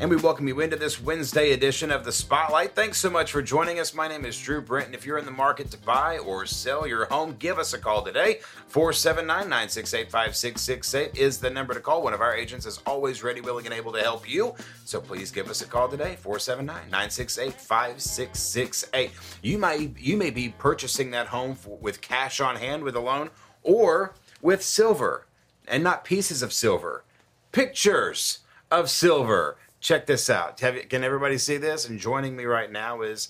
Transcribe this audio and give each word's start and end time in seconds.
And 0.00 0.08
we 0.08 0.16
welcome 0.16 0.48
you 0.48 0.60
into 0.60 0.76
this 0.76 0.98
Wednesday 0.98 1.52
edition 1.52 1.90
of 1.90 2.06
the 2.06 2.10
Spotlight. 2.12 2.74
Thanks 2.74 2.96
so 2.96 3.10
much 3.10 3.32
for 3.32 3.42
joining 3.42 3.78
us. 3.80 3.92
My 3.92 4.08
name 4.08 4.24
is 4.24 4.40
Drew 4.40 4.62
Brent, 4.62 4.86
and 4.86 4.94
if 4.94 5.04
you're 5.04 5.18
in 5.18 5.26
the 5.26 5.30
market 5.30 5.70
to 5.72 5.76
buy 5.76 6.16
or 6.16 6.46
sell 6.46 6.86
your 6.86 7.04
home, 7.04 7.36
give 7.38 7.58
us 7.58 7.74
a 7.74 7.78
call 7.78 8.02
today. 8.02 8.40
479 8.68 9.26
968 9.26 10.10
5668 10.10 11.20
is 11.20 11.38
the 11.38 11.50
number 11.50 11.74
to 11.74 11.80
call. 11.80 12.02
One 12.02 12.14
of 12.14 12.22
our 12.22 12.34
agents 12.34 12.64
is 12.64 12.80
always 12.86 13.22
ready, 13.22 13.42
willing, 13.42 13.66
and 13.66 13.74
able 13.74 13.92
to 13.92 14.00
help 14.00 14.26
you. 14.26 14.54
So 14.86 15.02
please 15.02 15.30
give 15.30 15.50
us 15.50 15.60
a 15.60 15.66
call 15.66 15.86
today. 15.86 16.16
479 16.16 16.90
968 16.90 17.52
5668. 17.52 19.10
You 19.42 19.58
may 19.58 19.92
you 19.98 20.16
may 20.16 20.30
be 20.30 20.48
purchasing 20.48 21.10
that 21.10 21.26
home 21.26 21.54
for, 21.54 21.76
with 21.76 22.00
cash 22.00 22.40
on 22.40 22.56
hand 22.56 22.84
with 22.84 22.96
a 22.96 23.00
loan 23.00 23.28
or 23.62 24.14
with 24.40 24.62
silver, 24.62 25.26
and 25.68 25.84
not 25.84 26.04
pieces 26.04 26.42
of 26.42 26.54
silver, 26.54 27.04
pictures 27.52 28.38
of 28.70 28.88
silver 28.88 29.58
check 29.80 30.06
this 30.06 30.28
out. 30.30 30.60
Have, 30.60 30.88
can 30.88 31.02
everybody 31.04 31.38
see 31.38 31.56
this? 31.56 31.88
And 31.88 31.98
joining 31.98 32.36
me 32.36 32.44
right 32.44 32.70
now 32.70 33.02
is 33.02 33.28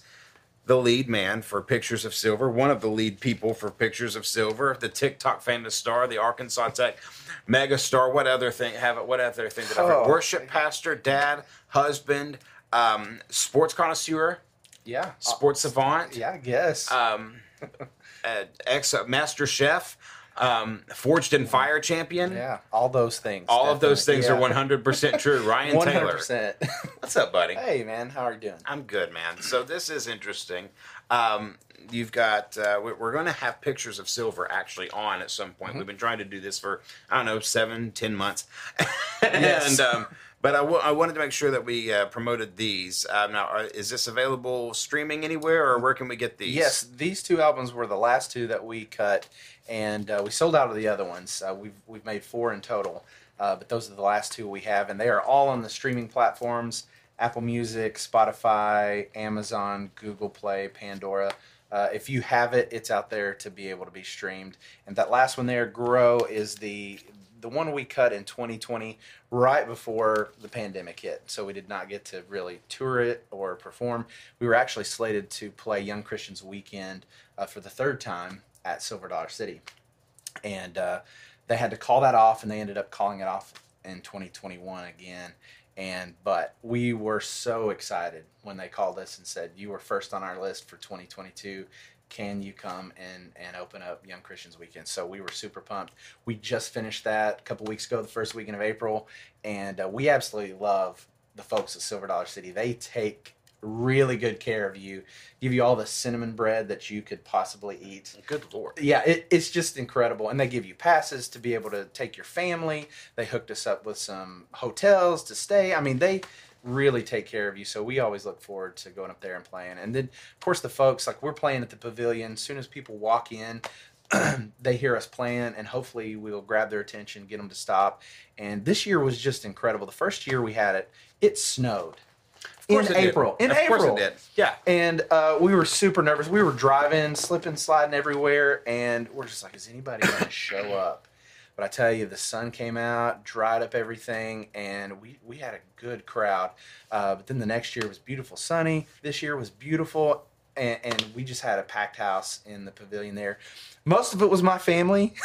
the 0.67 0.77
lead 0.77 1.09
man 1.09 1.43
for 1.43 1.63
Pictures 1.63 2.05
of 2.05 2.15
Silver, 2.15 2.51
one 2.51 2.71
of 2.71 2.81
the 2.81 2.89
lead 2.89 3.19
people 3.21 3.55
for 3.55 3.71
Pictures 3.71 4.15
of 4.15 4.27
Silver, 4.27 4.77
the 4.79 4.89
TikTok 4.89 5.43
famous 5.43 5.75
star, 5.75 6.07
the 6.07 6.19
Arkansas 6.19 6.69
Tech 6.69 6.99
mega 7.47 7.79
star. 7.79 8.11
What 8.13 8.27
other 8.27 8.51
thing 8.51 8.75
have 8.75 8.97
it? 8.99 9.07
What 9.07 9.21
other 9.21 9.49
thing 9.49 9.65
Oh. 9.79 10.07
Worship 10.09 10.47
pastor, 10.49 10.95
dad, 10.95 11.45
husband, 11.69 12.39
um, 12.73 13.21
sports 13.31 13.75
connoisseur, 13.75 14.39
Yeah. 14.85 15.13
sports 15.19 15.63
savant, 15.63 16.15
Yeah, 16.15 16.33
I 16.33 16.37
guess. 16.39 16.91
um, 16.93 17.41
uh, 18.25 18.45
ex 18.67 18.95
master 19.09 19.47
chef, 19.47 19.97
um, 20.41 20.83
forged 20.95 21.33
in 21.35 21.47
fire 21.47 21.79
champion. 21.79 22.33
yeah, 22.33 22.59
all 22.73 22.89
those 22.89 23.19
things. 23.19 23.47
All 23.49 23.71
of 23.71 23.79
those 23.81 24.05
things 24.05 24.27
definitely. 24.27 24.57
are 24.57 24.79
100% 24.83 25.19
true. 25.21 25.43
Ryan 25.49 25.73
Taylor. 25.81 25.93
hundred 25.93 26.13
percent. 26.13 26.57
What's 26.99 27.17
up, 27.17 27.33
buddy? 27.33 27.55
Hey, 27.55 27.85
man, 27.85 28.11
how 28.11 28.23
are 28.23 28.33
you 28.33 28.41
doing? 28.41 28.55
I'm 28.67 28.83
good, 28.83 29.13
man. 29.13 29.41
So 29.43 29.63
this 29.63 29.89
is 29.91 30.07
interesting. 30.09 30.69
Um, 31.11 31.57
you've 31.91 32.13
got 32.13 32.57
uh, 32.59 32.81
we- 32.83 32.93
we're 32.93 33.13
going 33.13 33.27
to 33.27 33.33
have 33.33 33.61
pictures 33.61 33.99
of 33.99 34.09
silver 34.09 34.51
actually 34.51 34.91
on 34.91 35.21
at 35.23 35.31
some 35.31 35.51
Mm-hmm. 35.51 35.65
point. 35.65 35.77
We've 35.77 35.87
been 35.87 35.97
trying 35.97 36.19
to 36.19 36.25
do 36.25 36.41
this 36.41 36.59
for 36.59 36.81
I 37.11 37.17
don't 37.19 37.27
know 37.27 37.41
seven, 37.41 37.93
ten 37.93 38.15
months, 38.15 38.45
Yes. 39.23 39.79
and 39.79 39.81
um, 39.81 40.07
but 40.43 40.55
I, 40.55 40.59
w- 40.59 40.81
I 40.83 40.91
wanted 40.93 41.15
to 41.15 41.21
make 41.21 41.33
sure 41.33 41.51
that 41.51 41.65
we 41.65 41.93
uh, 41.93 42.07
promoted 42.07 42.57
these. 42.57 43.07
Uh, 43.07 43.27
now, 43.27 43.47
are, 43.47 43.65
is 43.65 43.91
this 43.91 44.07
available 44.07 44.73
streaming 44.73 45.25
anywhere, 45.25 45.69
or 45.69 45.79
where 45.79 45.95
can 45.95 46.09
we 46.09 46.17
get 46.17 46.39
these? 46.39 46.55
Yes, 46.55 46.83
these 46.83 47.23
two 47.23 47.41
albums 47.41 47.73
were 47.73 47.87
the 47.87 47.97
last 47.97 48.31
two 48.33 48.47
that 48.47 48.65
we 48.65 48.87
cut, 48.87 49.29
and 49.69 50.11
uh, 50.11 50.23
we 50.25 50.31
sold 50.31 50.55
out 50.55 50.71
of 50.71 50.77
the 50.77 50.89
other 50.89 51.05
ones. 51.05 51.43
Uh, 51.47 51.55
we've 51.55 51.75
we've 51.87 52.05
made 52.05 52.25
four 52.25 52.53
in 52.53 52.61
total, 52.61 53.05
uh, 53.39 53.57
but 53.57 53.69
those 53.69 53.91
are 53.91 53.95
the 53.95 54.03
last 54.03 54.33
two 54.33 54.49
we 54.49 54.61
have, 54.61 54.89
and 54.89 54.99
they 54.99 55.09
are 55.09 55.21
all 55.21 55.49
on 55.49 55.63
the 55.63 55.69
streaming 55.69 56.09
platforms: 56.09 56.87
Apple 57.19 57.43
Music, 57.43 57.97
Spotify, 57.97 59.09
Amazon, 59.15 59.91
Google 59.95 60.31
Play, 60.31 60.69
Pandora. 60.69 61.35
Uh, 61.71 61.89
if 61.93 62.11
you 62.11 62.21
have 62.23 62.53
it, 62.53 62.69
it's 62.73 62.91
out 62.91 63.11
there 63.11 63.33
to 63.35 63.49
be 63.51 63.69
able 63.69 63.85
to 63.85 63.93
be 63.93 64.03
streamed. 64.03 64.57
And 64.87 64.97
that 64.97 65.11
last 65.11 65.37
one 65.37 65.47
there, 65.47 65.67
"Grow," 65.67 66.21
is 66.21 66.57
the 66.57 66.99
the 67.41 67.49
one 67.49 67.73
we 67.73 67.85
cut 67.85 68.13
in 68.13 68.25
2020, 68.25 68.99
right 69.31 69.67
before 69.67 70.33
the 70.41 70.49
pandemic 70.49 71.01
hit. 71.01 71.23
So 71.27 71.45
we 71.45 71.53
did 71.53 71.69
not 71.69 71.89
get 71.89 72.05
to 72.07 72.23
really 72.29 72.61
tour 72.69 73.01
it 73.01 73.27
or 73.31 73.57
perform. 73.57 74.07
We 74.39 74.47
were 74.47 74.55
actually 74.55 74.85
slated 74.85 75.31
to 75.31 75.51
play 75.51 75.81
Young 75.81 76.03
Christians 76.03 76.43
Weekend 76.43 77.07
uh, 77.39 77.47
for 77.47 77.61
the 77.61 77.71
third 77.71 78.01
time 78.01 78.43
at 78.65 78.83
Silver 78.83 79.09
Dollar 79.09 79.29
City, 79.29 79.61
and 80.45 80.77
uh, 80.77 81.01
they 81.47 81.57
had 81.57 81.71
to 81.71 81.77
call 81.77 82.01
that 82.03 82.15
off, 82.15 82.43
and 82.43 82.51
they 82.51 82.61
ended 82.61 82.79
up 82.79 82.91
calling 82.91 83.21
it 83.21 83.29
off 83.29 83.55
in 83.85 84.01
2021 84.01 84.85
again. 84.85 85.33
And 85.77 86.15
but 86.25 86.55
we 86.63 86.93
were 86.93 87.21
so 87.21 87.71
excited 87.71 88.25
when 88.43 88.57
they 88.57 88.69
called 88.69 88.99
us 88.99 89.19
and 89.19 89.27
said 89.27 89.53
you 89.57 89.71
were 89.71 89.79
first 89.79 90.13
on 90.13 90.23
our 90.23 90.41
list 90.41 90.69
for 90.69 90.77
2022 90.77 91.65
can 92.11 92.43
you 92.43 92.53
come 92.53 92.93
and 92.97 93.33
and 93.37 93.57
open 93.57 93.81
up 93.83 94.07
Young 94.07 94.21
Christians 94.21 94.59
Weekend? 94.59 94.87
So 94.87 95.07
we 95.07 95.21
were 95.23 95.31
super 95.31 95.61
pumped. 95.61 95.95
We 96.27 96.35
just 96.35 96.75
finished 96.75 97.05
that 97.05 97.41
a 97.41 97.43
couple 97.43 97.67
weeks 97.67 97.87
ago, 97.87 98.03
the 98.03 98.09
first 98.09 98.35
weekend 98.35 98.57
of 98.57 98.63
April, 98.63 99.09
and 99.43 99.81
uh, 99.81 99.89
we 99.89 100.11
absolutely 100.11 100.55
love 100.55 101.07
the 101.37 101.43
folks 101.43 101.75
at 101.77 101.83
Silver 101.83 102.07
Dollar 102.07 102.27
City. 102.27 102.51
They 102.51 102.75
take 102.75 103.35
really 103.63 104.17
good 104.17 104.41
care 104.41 104.67
of 104.67 104.77
you, 104.77 105.03
give 105.41 105.53
you 105.53 105.63
all 105.63 105.77
the 105.77 105.87
cinnamon 105.87 106.33
bread 106.33 106.69
that 106.69 106.91
you 106.91 107.03
could 107.03 107.25
possibly 107.25 107.79
eat. 107.81 108.17
Good 108.27 108.53
lord. 108.53 108.79
Yeah, 108.81 109.03
it, 109.05 109.27
it's 109.31 109.51
just 109.51 109.77
incredible. 109.77 110.29
And 110.29 110.41
they 110.41 110.49
give 110.49 110.65
you 110.65 110.75
passes 110.75 111.29
to 111.29 111.39
be 111.39 111.55
able 111.55 111.71
to 111.71 111.85
take 111.87 112.17
your 112.17 112.25
family. 112.25 112.89
They 113.17 113.27
hooked 113.27 113.51
us 113.51 113.67
up 113.67 113.85
with 113.85 113.99
some 113.99 114.47
hotels 114.53 115.23
to 115.25 115.35
stay. 115.35 115.75
I 115.75 115.81
mean, 115.81 115.99
they 115.99 116.23
really 116.63 117.03
take 117.03 117.27
care 117.27 117.49
of 117.49 117.57
you. 117.57 117.65
So 117.65 117.83
we 117.83 117.99
always 118.01 118.27
look 118.27 118.41
forward 118.41 118.77
to 118.79 118.91
going 118.91 119.11
up 119.11 119.21
there 119.21 119.37
and 119.37 119.45
playing. 119.45 119.79
And 119.79 119.95
then, 119.95 120.05
of 120.05 120.41
course, 120.41 120.61
the 120.61 120.69
folks, 120.69 121.07
like 121.07 121.23
we're 121.23 121.33
playing 121.33 121.63
at 121.63 121.71
the 121.71 121.77
pavilion. 121.77 122.33
As 122.33 122.41
soon 122.41 122.59
as 122.59 122.67
people 122.67 122.97
walk 122.97 123.33
in, 123.33 123.63
they 124.61 124.77
hear 124.77 124.97
us 124.97 125.07
playing, 125.07 125.55
and 125.57 125.67
hopefully 125.67 126.17
we'll 126.17 126.43
grab 126.43 126.71
their 126.71 126.81
attention, 126.81 127.27
get 127.27 127.39
them 127.39 127.49
to 127.49 127.55
stop. 127.55 128.03
And 128.39 128.65
this 128.65 128.87
year 128.87 129.01
was 129.01 129.19
just 129.19 129.45
incredible. 129.45 129.87
The 129.87 129.93
first 129.93 130.27
year 130.27 130.43
we 130.43 130.53
had 130.53 130.75
it, 130.75 130.91
it 131.21 131.39
snowed. 131.39 131.97
In 132.69 132.81
it 132.81 132.89
did. 132.89 132.97
April. 132.97 133.37
In 133.41 133.51
of 133.51 133.57
April. 133.57 133.79
course 133.79 134.01
it 134.01 134.05
did. 134.05 134.13
Yeah. 134.37 134.55
And 134.67 135.03
uh, 135.11 135.39
we 135.41 135.55
were 135.55 135.65
super 135.65 136.03
nervous. 136.03 136.29
We 136.29 136.43
were 136.43 136.53
driving, 136.53 137.15
slipping, 137.15 137.57
sliding 137.57 137.95
everywhere, 137.95 138.63
and 138.67 139.09
we're 139.11 139.27
just 139.27 139.43
like, 139.43 139.57
is 139.57 139.69
anybody 139.69 140.07
going 140.07 140.25
to 140.25 140.31
show 140.31 140.73
up? 140.75 141.07
But 141.61 141.67
I 141.67 141.69
tell 141.69 141.93
you, 141.93 142.07
the 142.07 142.17
sun 142.17 142.53
came 142.53 142.79
out, 142.79 143.23
dried 143.23 143.61
up 143.61 143.75
everything, 143.75 144.49
and 144.55 144.99
we, 145.03 145.19
we 145.23 145.37
had 145.37 145.53
a 145.53 145.59
good 145.77 146.07
crowd. 146.07 146.53
Uh, 146.91 147.17
but 147.17 147.27
then 147.27 147.39
the 147.39 147.45
next 147.45 147.77
year 147.77 147.87
was 147.87 147.99
beautiful, 147.99 148.39
sunny. 148.39 148.87
This 149.03 149.21
year 149.23 149.37
was 149.37 149.51
beautiful, 149.51 150.25
and, 150.57 150.79
and 150.83 151.05
we 151.15 151.23
just 151.23 151.43
had 151.43 151.59
a 151.59 151.63
packed 151.63 151.97
house 151.97 152.41
in 152.47 152.65
the 152.65 152.71
pavilion 152.71 153.15
there. 153.15 153.39
Most 153.85 154.15
of 154.15 154.23
it 154.23 154.31
was 154.31 154.43
my 154.43 154.57
family. 154.57 155.13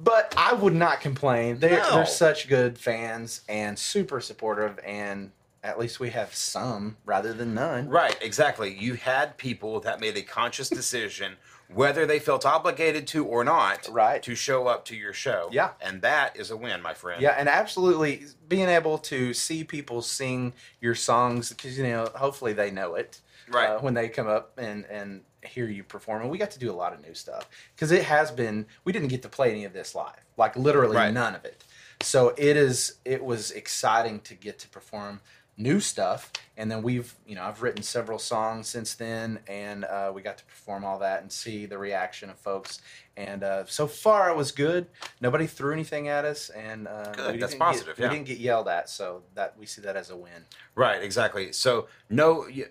But 0.00 0.32
I 0.36 0.52
would 0.52 0.74
not 0.76 1.00
complain. 1.00 1.58
They're, 1.58 1.78
No. 1.80 1.96
they're 1.96 2.06
such 2.06 2.46
good 2.48 2.78
fans 2.78 3.40
and 3.48 3.76
super 3.76 4.20
supportive, 4.20 4.78
and 4.86 5.32
at 5.62 5.78
least 5.78 5.98
we 6.00 6.10
have 6.10 6.34
some 6.34 6.96
rather 7.04 7.32
than 7.32 7.54
none. 7.54 7.88
Right, 7.88 8.16
exactly. 8.20 8.72
You 8.72 8.94
had 8.94 9.36
people 9.36 9.80
that 9.80 10.00
made 10.00 10.16
a 10.16 10.22
conscious 10.22 10.68
decision, 10.68 11.36
whether 11.68 12.06
they 12.06 12.18
felt 12.18 12.46
obligated 12.46 13.06
to 13.08 13.24
or 13.26 13.44
not, 13.44 13.88
Right. 13.90 14.22
to 14.22 14.34
show 14.34 14.66
up 14.68 14.84
to 14.86 14.96
your 14.96 15.12
show. 15.12 15.48
Yeah. 15.52 15.70
And 15.80 16.00
that 16.02 16.36
is 16.36 16.50
a 16.50 16.56
win, 16.56 16.80
my 16.80 16.94
friend. 16.94 17.20
Yeah, 17.20 17.34
and 17.36 17.48
absolutely 17.48 18.24
being 18.48 18.68
able 18.68 18.98
to 18.98 19.34
see 19.34 19.64
people 19.64 20.00
sing 20.00 20.54
your 20.80 20.94
songs 20.94 21.50
because 21.50 21.76
you 21.76 21.84
know 21.84 22.08
hopefully 22.14 22.52
they 22.52 22.70
know 22.70 22.94
it 22.94 23.20
Right. 23.50 23.70
uh, 23.70 23.78
when 23.80 23.94
they 23.94 24.08
come 24.08 24.28
up 24.28 24.58
and 24.58 24.84
and 24.86 25.22
hear 25.42 25.66
you 25.68 25.84
perform. 25.84 26.22
And 26.22 26.30
we 26.30 26.36
got 26.38 26.50
to 26.52 26.58
do 26.58 26.70
a 26.70 26.74
lot 26.74 26.92
of 26.92 27.00
new 27.00 27.14
stuff 27.14 27.48
because 27.74 27.92
it 27.92 28.04
has 28.04 28.30
been 28.30 28.66
we 28.84 28.92
didn't 28.92 29.08
get 29.08 29.22
to 29.22 29.28
play 29.28 29.50
any 29.50 29.64
of 29.64 29.72
this 29.72 29.94
live, 29.94 30.24
like 30.36 30.56
literally 30.56 30.96
Right. 30.96 31.12
none 31.12 31.34
of 31.34 31.44
it. 31.44 31.64
So 32.02 32.30
it 32.36 32.56
is 32.56 32.94
it 33.04 33.24
was 33.24 33.50
exciting 33.50 34.20
to 34.20 34.34
get 34.34 34.58
to 34.60 34.68
perform 34.68 35.20
new 35.58 35.80
stuff 35.80 36.32
and 36.56 36.70
then 36.70 36.82
we've 36.82 37.14
you 37.26 37.34
know 37.34 37.42
i've 37.42 37.60
written 37.62 37.82
several 37.82 38.18
songs 38.18 38.68
since 38.68 38.94
then 38.94 39.38
and 39.48 39.84
uh, 39.84 40.10
we 40.14 40.22
got 40.22 40.38
to 40.38 40.44
perform 40.44 40.84
all 40.84 40.98
that 41.00 41.20
and 41.20 41.30
see 41.32 41.66
the 41.66 41.76
reaction 41.76 42.30
of 42.30 42.38
folks 42.38 42.80
and 43.16 43.42
uh, 43.42 43.64
so 43.66 43.86
far 43.88 44.30
it 44.30 44.36
was 44.36 44.52
good 44.52 44.86
nobody 45.20 45.46
threw 45.48 45.72
anything 45.72 46.06
at 46.06 46.24
us 46.24 46.48
and 46.50 46.86
uh, 46.86 47.10
Good, 47.12 47.40
that's 47.40 47.56
positive, 47.56 47.96
get, 47.96 48.04
yeah. 48.04 48.08
we 48.08 48.14
didn't 48.14 48.28
get 48.28 48.38
yelled 48.38 48.68
at 48.68 48.88
so 48.88 49.22
that 49.34 49.54
we 49.58 49.66
see 49.66 49.82
that 49.82 49.96
as 49.96 50.10
a 50.10 50.16
win 50.16 50.44
Right, 50.76 51.02
exactly. 51.02 51.50
So, 51.50 51.88
no, 52.08 52.46
you, 52.46 52.66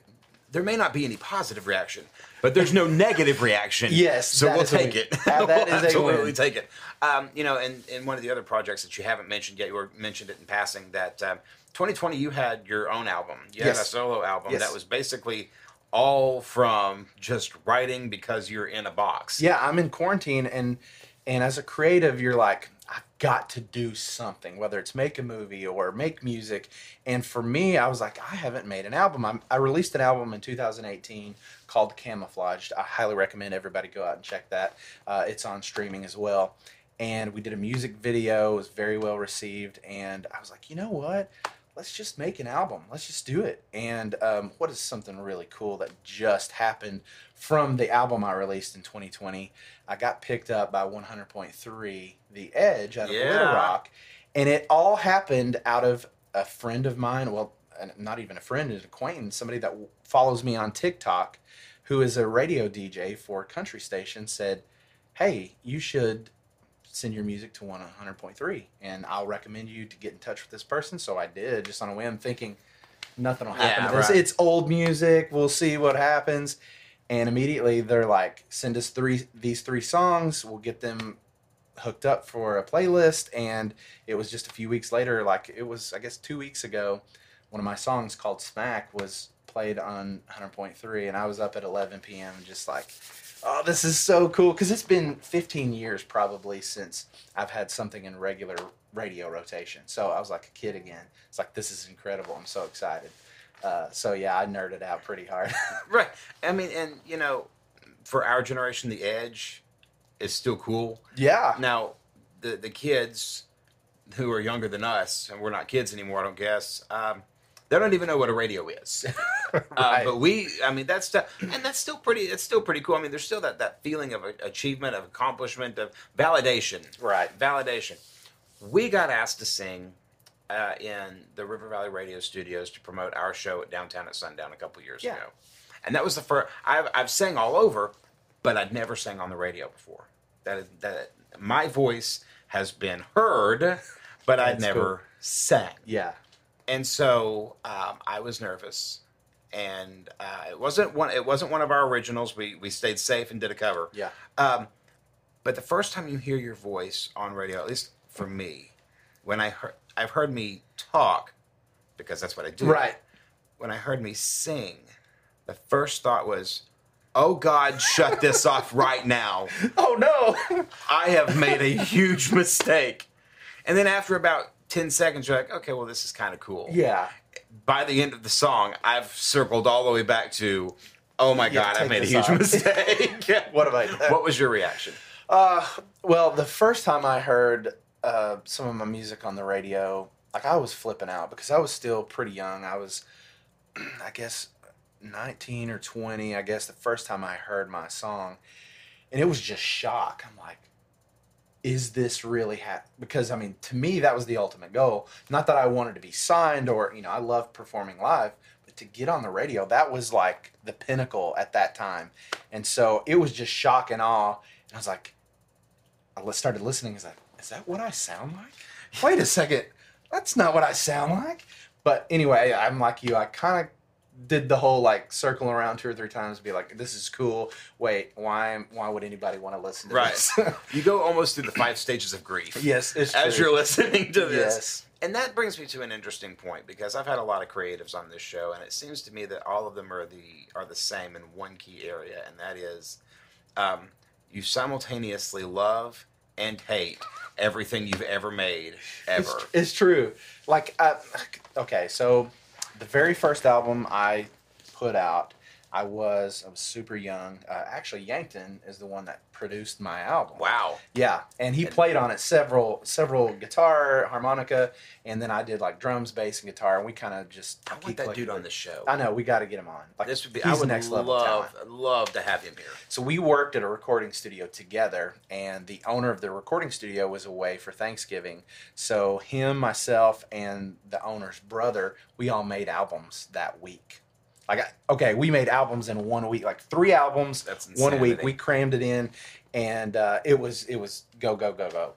there 0.49 0.63
may 0.63 0.77
not 0.77 0.93
be 0.93 1.03
any 1.03 1.17
positive 1.17 1.67
reaction, 1.67 2.05
but 2.41 2.53
there's 2.53 2.73
no 2.73 2.87
negative 2.87 3.41
reaction. 3.41 3.89
Yes, 3.91 4.29
So 4.29 4.47
we'll 4.47 4.63
take 4.63 4.95
it. 4.95 5.11
That- 5.25 5.45
that 5.47 5.67
we'll 5.67 5.75
is 5.75 5.83
a 5.83 5.85
absolutely 5.87 6.23
win. 6.23 6.33
take 6.35 6.55
it. 6.55 6.69
Um, 7.01 7.29
you 7.35 7.43
know, 7.43 7.57
and, 7.57 7.83
and 7.91 8.05
one 8.07 8.15
of 8.15 8.23
the 8.23 8.29
other 8.31 8.43
projects 8.43 8.83
that 8.83 8.97
you 8.97 9.03
haven't 9.03 9.27
mentioned 9.27 9.59
yet, 9.59 9.71
or 9.71 9.89
mentioned 9.97 10.29
it 10.29 10.37
in 10.39 10.45
passing, 10.45 10.85
that 10.93 11.21
um, 11.21 11.39
2020 11.73 12.17
you 12.17 12.29
had 12.31 12.67
your 12.67 12.91
own 12.91 13.07
album. 13.07 13.37
You 13.53 13.63
had 13.63 13.73
a 13.73 13.75
solo 13.85 14.23
album 14.23 14.51
Yes. 14.51 14.61
that 14.61 14.73
was 14.73 14.83
basically 14.83 15.49
all 15.91 16.41
from 16.41 17.07
just 17.19 17.53
writing 17.65 18.09
because 18.09 18.49
you're 18.51 18.67
in 18.67 18.85
a 18.85 18.91
box. 18.91 19.41
yeah 19.41 19.57
i'm 19.61 19.79
in 19.79 19.89
quarantine 19.89 20.45
and 20.45 20.77
and 21.25 21.41
as 21.43 21.57
a 21.57 21.63
creative 21.63 22.19
you're 22.19 22.35
like 22.35 22.69
i've 22.89 23.03
got 23.19 23.49
to 23.49 23.61
do 23.61 23.95
something 23.95 24.57
whether 24.57 24.79
it's 24.79 24.93
make 24.93 25.17
a 25.17 25.23
movie 25.23 25.65
or 25.65 25.93
make 25.93 26.21
music 26.21 26.67
and 27.05 27.25
for 27.25 27.41
me 27.41 27.77
i 27.77 27.87
was 27.87 28.01
like 28.01 28.19
i 28.19 28.35
haven't 28.35 28.67
made 28.67 28.85
an 28.85 28.93
album 28.93 29.23
I'm, 29.23 29.41
i 29.49 29.55
released 29.55 29.95
an 29.95 30.01
album 30.01 30.33
in 30.33 30.41
2018 30.41 31.35
called 31.67 31.95
camouflaged 31.95 32.73
i 32.77 32.81
highly 32.81 33.15
recommend 33.15 33.53
everybody 33.53 33.87
go 33.87 34.03
out 34.03 34.15
and 34.17 34.23
check 34.23 34.49
that 34.49 34.75
uh, 35.07 35.23
it's 35.25 35.45
on 35.45 35.61
streaming 35.61 36.03
as 36.03 36.17
well 36.17 36.55
and 36.99 37.33
we 37.33 37.41
did 37.41 37.53
a 37.53 37.57
music 37.57 37.97
video 37.97 38.53
it 38.53 38.57
was 38.57 38.67
very 38.69 38.97
well 38.97 39.17
received 39.17 39.79
and 39.87 40.27
i 40.33 40.39
was 40.39 40.49
like 40.51 40.69
you 40.69 40.75
know 40.75 40.89
what 40.89 41.31
let's 41.77 41.93
just 41.93 42.17
make 42.17 42.39
an 42.39 42.47
album. 42.47 42.81
Let's 42.89 43.05
just 43.05 43.27
do 43.27 43.43
it. 43.43 43.63
And 43.71 44.15
um, 44.23 44.51
what 44.57 44.71
is 44.71 44.79
something 44.79 45.19
really 45.19 45.47
cool 45.49 45.77
that 45.77 45.91
just 46.03 46.53
happened 46.53 47.01
from 47.35 47.77
the 47.77 47.91
album 47.91 48.23
I 48.23 48.33
released 48.33 48.75
in 48.75 48.81
2020? 48.81 49.53
I 49.87 49.95
got 49.95 50.21
picked 50.21 50.49
up 50.49 50.71
by 50.71 50.83
100.3 50.85 52.13
The 52.33 52.55
Edge 52.55 52.97
out 52.97 53.09
of 53.09 53.15
Yeah. 53.15 53.31
Little 53.31 53.53
Rock, 53.53 53.91
and 54.33 54.49
it 54.49 54.65
all 54.69 54.95
happened 54.97 55.61
out 55.65 55.83
of 55.83 56.07
a 56.33 56.43
friend 56.43 56.87
of 56.87 56.97
mine, 56.97 57.31
well, 57.31 57.53
not 57.95 58.17
even 58.17 58.37
a 58.37 58.41
friend, 58.41 58.71
an 58.71 58.77
acquaintance, 58.77 59.35
somebody 59.35 59.59
that 59.59 59.75
follows 60.03 60.43
me 60.43 60.55
on 60.55 60.71
TikTok, 60.71 61.37
who 61.83 62.01
is 62.01 62.17
a 62.17 62.27
radio 62.27 62.67
DJ 62.67 63.15
for 63.15 63.41
a 63.41 63.45
country 63.45 63.79
station, 63.79 64.25
said, 64.25 64.63
"Hey, 65.13 65.55
you 65.63 65.79
should 65.79 66.31
send 66.97 67.13
your 67.13 67.23
music 67.23 67.53
to 67.53 67.65
100.3, 67.65 68.63
and 68.81 69.05
I'll 69.05 69.27
recommend 69.27 69.69
you 69.69 69.85
to 69.85 69.97
get 69.97 70.13
in 70.13 70.19
touch 70.19 70.41
with 70.41 70.51
this 70.51 70.63
person." 70.63 70.99
So 70.99 71.17
I 71.17 71.27
did, 71.27 71.65
just 71.65 71.81
on 71.81 71.89
a 71.89 71.93
whim, 71.93 72.17
thinking 72.17 72.57
nothing 73.17 73.47
will 73.47 73.55
happen 73.55 73.83
Yeah, 73.83 73.91
to 73.91 73.97
this. 73.97 74.09
right. 74.09 74.17
It's 74.17 74.33
old 74.37 74.69
music. 74.69 75.29
We'll 75.31 75.49
see 75.49 75.77
what 75.77 75.95
happens. 75.95 76.57
And 77.09 77.29
immediately 77.29 77.81
they're 77.81 78.05
like, 78.05 78.45
"Send 78.49 78.75
us 78.77 78.89
three 78.89 79.27
these 79.33 79.61
three 79.61 79.81
songs. 79.81 80.43
We'll 80.43 80.59
get 80.59 80.81
them." 80.81 81.17
hooked 81.81 82.07
up 82.07 82.27
for 82.27 82.57
a 82.57 82.63
playlist 82.63 83.29
and 83.37 83.71
it 84.07 84.15
was 84.15 84.31
just 84.31 84.47
a 84.47 84.49
few 84.49 84.67
weeks 84.67 84.91
later 84.91 85.23
like 85.23 85.53
it 85.55 85.61
was 85.61 85.93
i 85.93 85.99
guess 85.99 86.17
two 86.17 86.35
weeks 86.35 86.63
ago 86.63 86.99
one 87.51 87.59
of 87.59 87.63
my 87.63 87.75
songs 87.75 88.15
called 88.15 88.41
smack 88.41 88.91
was 88.95 89.29
played 89.45 89.77
on 89.77 90.19
100.3 90.27 91.07
and 91.07 91.15
i 91.15 91.23
was 91.27 91.39
up 91.39 91.55
at 91.55 91.63
11 91.63 91.99
p.m 91.99 92.33
just 92.43 92.67
like 92.67 92.87
oh 93.43 93.61
this 93.65 93.83
is 93.83 93.97
so 93.97 94.27
cool 94.29 94.51
because 94.51 94.71
it's 94.71 94.83
been 94.83 95.15
15 95.15 95.73
years 95.73 96.03
probably 96.03 96.61
since 96.61 97.07
i've 97.35 97.49
had 97.49 97.69
something 97.71 98.05
in 98.05 98.17
regular 98.17 98.55
radio 98.93 99.29
rotation 99.29 99.81
so 99.85 100.09
i 100.09 100.19
was 100.19 100.29
like 100.29 100.45
a 100.47 100.59
kid 100.59 100.75
again 100.75 101.05
it's 101.29 101.37
like 101.37 101.53
this 101.53 101.71
is 101.71 101.87
incredible 101.89 102.35
i'm 102.37 102.45
so 102.45 102.63
excited 102.63 103.09
uh, 103.63 103.87
so 103.91 104.13
yeah 104.13 104.37
i 104.37 104.45
nerded 104.45 104.81
out 104.81 105.03
pretty 105.03 105.25
hard 105.25 105.51
Right. 105.89 106.09
I 106.43 106.51
mean, 106.51 106.69
and 106.75 106.93
you 107.05 107.17
know, 107.17 107.47
for 108.03 108.25
our 108.25 108.41
generation, 108.43 108.89
the 108.89 109.03
edge 109.03 109.63
is 110.19 110.33
still 110.33 110.57
cool. 110.57 111.01
yeah 111.15 111.55
Now, 111.59 111.93
the 112.41 112.55
the 112.57 112.69
kids 112.69 113.43
who 114.15 114.31
are 114.31 114.39
younger 114.39 114.67
than 114.67 114.83
us, 114.83 115.29
and 115.31 115.41
we're 115.41 115.49
not 115.49 115.67
kids 115.67 115.91
anymore, 115.93 116.19
I 116.21 116.23
don't 116.23 116.35
guess. 116.35 116.83
Um, 116.89 117.23
they 117.69 117.79
don't 117.79 117.93
even 117.93 118.07
know 118.07 118.17
what 118.17 118.29
a 118.29 118.33
radio 118.33 118.67
is. 118.69 119.05
Uh, 119.77 120.03
but 120.03 120.17
we, 120.19 120.49
I 120.63 120.73
mean, 120.73 120.85
that's 120.87 121.07
still, 121.07 121.23
and 121.39 121.63
that's 121.63 121.79
still 121.79 121.95
pretty. 121.95 122.21
It's 122.23 122.43
still 122.43 122.59
pretty 122.59 122.81
cool. 122.81 122.95
I 122.95 123.01
mean, 123.01 123.11
there's 123.11 123.23
still 123.23 123.39
that 123.41 123.59
that 123.59 123.81
feeling 123.81 124.13
of 124.13 124.25
achievement, 124.43 124.93
of 124.93 125.05
accomplishment, 125.05 125.79
of 125.79 125.91
validation. 126.17 126.81
right 127.01 127.29
Validation. 127.39 127.95
We 128.59 128.89
got 128.89 129.09
asked 129.09 129.39
to 129.39 129.45
sing 129.45 129.93
uh, 130.49 130.73
in 130.81 131.23
the 131.35 131.45
River 131.45 131.69
Valley 131.69 131.87
Radio 131.87 132.19
Studios 132.19 132.69
to 132.71 132.81
promote 132.81 133.13
our 133.15 133.33
show 133.33 133.61
at 133.61 133.71
downtown 133.71 134.07
at 134.07 134.15
sundown 134.15 134.51
a 134.51 134.57
couple 134.57 134.81
years 134.83 135.01
Yeah. 135.01 135.15
ago, 135.15 135.25
and 135.85 135.95
that 135.95 136.03
was 136.03 136.15
the 136.15 136.21
first. 136.21 136.47
I've 136.65 136.89
I've 136.93 137.09
sang 137.09 137.37
all 137.37 137.55
over, 137.55 137.93
but 138.43 138.57
I'd 138.57 138.73
never 138.73 138.97
sang 138.97 139.21
on 139.21 139.29
the 139.29 139.37
radio 139.37 139.69
before. 139.69 140.03
That 140.43 140.57
is 140.57 140.65
that 140.81 141.13
my 141.39 141.67
voice 141.67 142.25
has 142.47 142.73
been 142.73 143.05
heard, 143.15 143.79
but 144.25 144.41
I'd 144.41 144.59
never 144.59 145.03
sang 145.21 145.73
yeah 145.85 146.11
and 146.67 146.85
so 146.85 147.55
um, 147.65 147.97
I 148.05 148.19
was 148.19 148.41
nervous, 148.41 149.01
and 149.53 150.09
uh, 150.19 150.45
it 150.49 150.59
wasn't 150.59 150.93
one. 150.93 151.09
It 151.11 151.25
wasn't 151.25 151.51
one 151.51 151.61
of 151.61 151.71
our 151.71 151.87
originals. 151.87 152.35
We 152.35 152.55
we 152.55 152.69
stayed 152.69 152.99
safe 152.99 153.31
and 153.31 153.39
did 153.41 153.51
a 153.51 153.55
cover. 153.55 153.89
yeah 153.93 154.09
Um, 154.37 154.67
but 155.43 155.55
the 155.55 155.61
first 155.61 155.93
time 155.93 156.07
you 156.07 156.17
hear 156.17 156.37
your 156.37 156.55
voice 156.55 157.09
on 157.15 157.33
radio, 157.33 157.59
at 157.59 157.67
least 157.67 157.91
for 158.09 158.27
me, 158.27 158.71
when 159.23 159.39
I 159.39 159.49
heard 159.49 159.73
I've 159.95 160.11
heard 160.11 160.33
me 160.33 160.61
talk, 160.75 161.33
because 161.97 162.19
that's 162.21 162.35
what 162.37 162.45
I 162.45 162.49
do. 162.51 162.65
right 162.65 162.95
When 163.57 163.71
I 163.71 163.77
heard 163.77 164.01
me 164.01 164.13
sing, 164.13 164.77
the 165.45 165.53
first 165.53 166.03
thought 166.03 166.27
was, 166.27 166.63
"Oh 167.15 167.35
God, 167.35 167.81
shut 167.81 168.19
this 168.21 168.45
off 168.53 168.75
right 168.75 169.05
now." 169.07 169.47
oh 169.77 169.95
no 169.97 170.65
I 170.89 171.09
have 171.11 171.37
made 171.37 171.61
a 171.61 171.81
huge 171.83 172.31
mistake. 172.31 173.09
And 173.65 173.77
then 173.77 173.87
after 173.87 174.15
about 174.15 174.51
10 174.69 174.89
seconds, 174.89 175.27
you're 175.27 175.37
like, 175.37 175.51
okay, 175.51 175.73
well, 175.73 175.85
this 175.85 176.03
is 176.05 176.11
kind 176.11 176.33
of 176.33 176.39
cool. 176.39 176.67
yeah 176.71 177.09
By 177.65 177.83
the 177.85 178.01
end 178.01 178.13
of 178.13 178.23
the 178.23 178.29
song, 178.29 178.73
I've 178.83 179.07
circled 179.15 179.67
all 179.67 179.85
the 179.85 179.91
way 179.91 180.03
back 180.03 180.31
to, 180.33 180.75
oh 181.19 181.33
my 181.33 181.47
Yeah, 181.47 181.73
God, 181.73 181.77
I 181.77 181.87
made 181.87 182.03
a 182.03 182.05
huge 182.05 182.29
off. 182.29 182.37
mistake. 182.39 183.23
what 183.51 183.65
have 183.65 183.75
i 183.75 183.87
done 183.87 184.11
what 184.11 184.23
was 184.23 184.39
your 184.39 184.49
reaction? 184.49 184.93
Uh, 185.29 185.65
well, 186.03 186.31
the 186.31 186.45
first 186.45 186.85
time 186.85 187.05
I 187.05 187.19
heard 187.19 187.73
uh, 188.03 188.37
some 188.45 188.67
of 188.67 188.75
my 188.75 188.85
music 188.85 189.25
on 189.25 189.35
the 189.35 189.43
radio, 189.43 190.09
like 190.33 190.45
I 190.45 190.55
was 190.57 190.73
flipping 190.73 191.09
out 191.09 191.29
because 191.29 191.51
I 191.51 191.57
was 191.57 191.71
still 191.71 192.03
pretty 192.03 192.31
young. 192.31 192.63
I 192.63 192.77
was, 192.77 193.03
I 193.77 194.11
guess, 194.13 194.47
19 195.01 195.69
or 195.69 195.79
20, 195.79 196.35
I 196.35 196.41
guess, 196.41 196.65
the 196.65 196.73
first 196.73 197.07
time 197.07 197.23
I 197.23 197.35
heard 197.35 197.69
my 197.69 197.87
song. 197.87 198.37
And 199.11 199.21
it 199.21 199.25
was 199.25 199.39
just 199.41 199.61
shock. 199.61 200.23
I'm 200.25 200.37
like, 200.37 200.57
is 201.67 201.89
this 201.89 202.23
really 202.23 202.55
hap 202.55 202.87
Because, 202.97 203.29
I 203.29 203.35
mean, 203.35 203.55
to 203.63 203.75
me, 203.75 203.99
that 203.99 204.15
was 204.15 204.25
the 204.25 204.37
ultimate 204.37 204.71
goal. 204.71 205.09
Not 205.29 205.47
that 205.47 205.57
I 205.57 205.67
wanted 205.67 205.95
to 205.95 206.01
be 206.01 206.11
signed 206.11 206.69
or, 206.69 206.93
you 206.95 207.01
know, 207.01 207.09
I 207.09 207.19
love 207.19 207.51
performing 207.51 207.97
live, 207.97 208.31
but 208.65 208.77
to 208.77 208.85
get 208.85 209.09
on 209.09 209.21
the 209.21 209.29
radio, 209.29 209.65
that 209.65 209.91
was 209.91 210.13
like 210.13 210.53
the 210.63 210.71
pinnacle 210.71 211.35
at 211.37 211.51
that 211.51 211.75
time. 211.75 212.11
And 212.53 212.65
so 212.65 213.03
it 213.05 213.15
was 213.15 213.33
just 213.33 213.51
shock 213.51 213.91
and 213.91 214.01
awe. 214.01 214.37
And 214.69 214.75
I 214.75 214.77
was 214.77 214.87
like, 214.87 215.13
I 216.15 216.31
started 216.31 216.61
listening. 216.61 216.93
I 216.93 216.95
was 216.95 217.03
like, 217.03 217.17
is 217.37 217.49
that 217.49 217.67
what 217.67 217.81
I 217.81 217.89
sound 217.89 218.31
like? 218.37 219.03
Wait 219.03 219.19
a 219.19 219.25
second. 219.25 219.65
That's 220.09 220.37
not 220.37 220.53
what 220.53 220.63
I 220.63 220.71
sound 220.71 221.11
like. 221.11 221.45
But 221.83 222.07
anyway, 222.09 222.53
I'm 222.57 222.79
like 222.79 223.03
you. 223.03 223.17
I 223.17 223.25
kind 223.25 223.65
of 223.65 223.71
did 224.25 224.49
the 224.49 224.57
whole 224.57 224.81
like 224.81 225.13
circle 225.13 225.49
around 225.49 225.77
two 225.77 225.89
or 225.89 225.93
three 225.93 226.09
times, 226.09 226.39
be 226.39 226.51
like, 226.51 226.77
this 226.77 226.95
is 226.95 227.07
cool. 227.09 227.51
Wait, 227.77 228.11
why? 228.15 228.63
Why 228.71 228.89
would 228.89 229.03
anybody 229.03 229.37
want 229.37 229.55
to 229.55 229.61
listen 229.61 229.89
to 229.89 229.95
this? 229.95 230.31
Right. 230.37 230.45
this? 230.47 230.55
You 230.73 230.81
go 230.81 231.01
almost 231.01 231.35
through 231.35 231.45
the 231.45 231.51
five 231.51 231.77
stages 231.77 232.13
of 232.13 232.23
grief 232.23 232.57
yes, 232.63 232.95
it's 232.95 233.13
as 233.13 233.35
true. 233.35 233.45
you're 233.45 233.55
listening 233.55 234.11
to 234.13 234.25
this. 234.25 234.55
Yes. 234.55 234.85
And 235.01 235.13
that 235.13 235.35
brings 235.35 235.59
me 235.59 235.67
to 235.67 235.83
an 235.83 235.91
interesting 235.91 236.35
point 236.35 236.65
because 236.65 236.95
I've 236.95 237.05
had 237.05 237.19
a 237.19 237.23
lot 237.23 237.43
of 237.43 237.49
creatives 237.49 237.93
on 237.93 238.09
this 238.09 238.21
show, 238.21 238.53
and 238.53 238.63
it 238.63 238.73
seems 238.73 239.03
to 239.03 239.13
me 239.13 239.25
that 239.25 239.45
all 239.45 239.67
of 239.67 239.75
them 239.75 239.93
are 239.93 240.05
the 240.07 240.47
are 240.55 240.65
the 240.65 240.75
same 240.75 241.15
in 241.15 241.21
one 241.35 241.55
key 241.57 241.81
area, 241.87 242.23
and 242.27 242.39
that 242.39 242.57
is 242.57 242.97
um, 243.55 243.89
you 244.31 244.41
simultaneously 244.41 245.43
love 245.43 246.07
and 246.37 246.61
hate 246.61 246.99
everything 247.37 247.87
you've 247.87 248.01
ever 248.01 248.31
made 248.31 248.75
ever. 249.07 249.29
It's, 249.29 249.45
it's 249.53 249.73
true. 249.73 250.13
Like, 250.47 250.75
uh, 250.79 250.95
okay, 251.55 251.87
so 251.89 252.29
the 252.79 252.85
very 252.85 253.13
first 253.13 253.45
album 253.45 253.87
I 253.89 254.27
put 254.73 254.95
out, 254.95 255.33
I 255.71 255.83
was 255.83 256.43
I 256.45 256.49
was 256.49 256.59
super 256.59 256.95
young. 256.95 257.39
Uh, 257.49 257.63
actually, 257.65 258.01
Yankton 258.01 258.61
is 258.67 258.77
the 258.77 258.85
one 258.85 259.05
that 259.05 259.21
produced 259.31 259.79
my 259.79 260.01
album. 260.01 260.37
Wow. 260.39 260.79
Yeah, 260.93 261.21
and 261.39 261.55
he 261.55 261.65
played 261.65 261.95
on 261.95 262.09
it 262.11 262.19
several 262.19 262.81
several 262.83 263.33
guitar, 263.33 264.07
harmonica, 264.09 264.71
and 265.05 265.21
then 265.21 265.29
I 265.29 265.43
did 265.43 265.61
like 265.61 265.79
drums, 265.79 266.11
bass, 266.11 266.41
and 266.41 266.51
guitar. 266.51 266.77
And 266.77 266.85
we 266.85 266.93
kind 266.93 267.13
of 267.13 267.29
just 267.29 267.69
I 267.69 267.73
want 267.83 267.97
that 267.97 268.15
dude 268.15 268.29
on 268.29 268.43
the 268.43 268.49
show. 268.49 268.83
I 268.87 268.95
know 268.95 269.11
we 269.13 269.23
got 269.23 269.39
to 269.39 269.45
get 269.45 269.59
him 269.59 269.67
on. 269.67 269.81
Like 269.99 270.07
This 270.07 270.23
would 270.23 270.33
be. 270.33 270.43
I 270.43 270.53
would 270.53 270.67
next 270.67 270.89
level 270.89 271.17
talent. 271.19 271.53
love 271.69 271.69
love 271.69 272.13
to 272.13 272.21
have 272.21 272.43
him 272.43 272.53
here. 272.57 272.67
So 272.89 273.01
we 273.01 273.19
worked 273.19 273.55
at 273.55 273.63
a 273.63 273.67
recording 273.67 274.11
studio 274.11 274.47
together, 274.47 275.15
and 275.29 275.67
the 275.67 275.81
owner 275.85 276.09
of 276.09 276.21
the 276.21 276.31
recording 276.31 276.71
studio 276.71 277.07
was 277.07 277.25
away 277.25 277.57
for 277.57 277.71
Thanksgiving. 277.71 278.43
So 278.75 279.17
him, 279.19 279.57
myself, 279.57 280.25
and 280.31 280.77
the 280.89 281.03
owner's 281.03 281.39
brother, 281.39 281.95
we 282.17 282.29
all 282.29 282.43
made 282.43 282.69
albums 282.69 283.27
that 283.31 283.61
week. 283.61 284.01
Like, 284.47 284.59
I- 284.61 284.93
okay, 284.93 285.13
we 285.13 285.29
made 285.31 285.49
albums 285.49 285.89
in 285.89 286.05
one 286.05 286.27
week, 286.29 286.43
like 286.43 286.61
three 286.61 286.93
albums, 286.93 287.43
That's 287.43 287.67
one 287.75 287.99
week. 287.99 288.21
We 288.23 288.33
crammed 288.33 288.73
it 288.73 288.81
in, 288.81 289.09
and 289.53 289.95
uh, 289.95 290.19
it 290.23 290.39
was 290.39 290.63
it 290.65 290.77
was 290.77 291.03
go 291.19 291.35
go 291.35 291.51
go 291.51 291.69
go. 291.69 291.93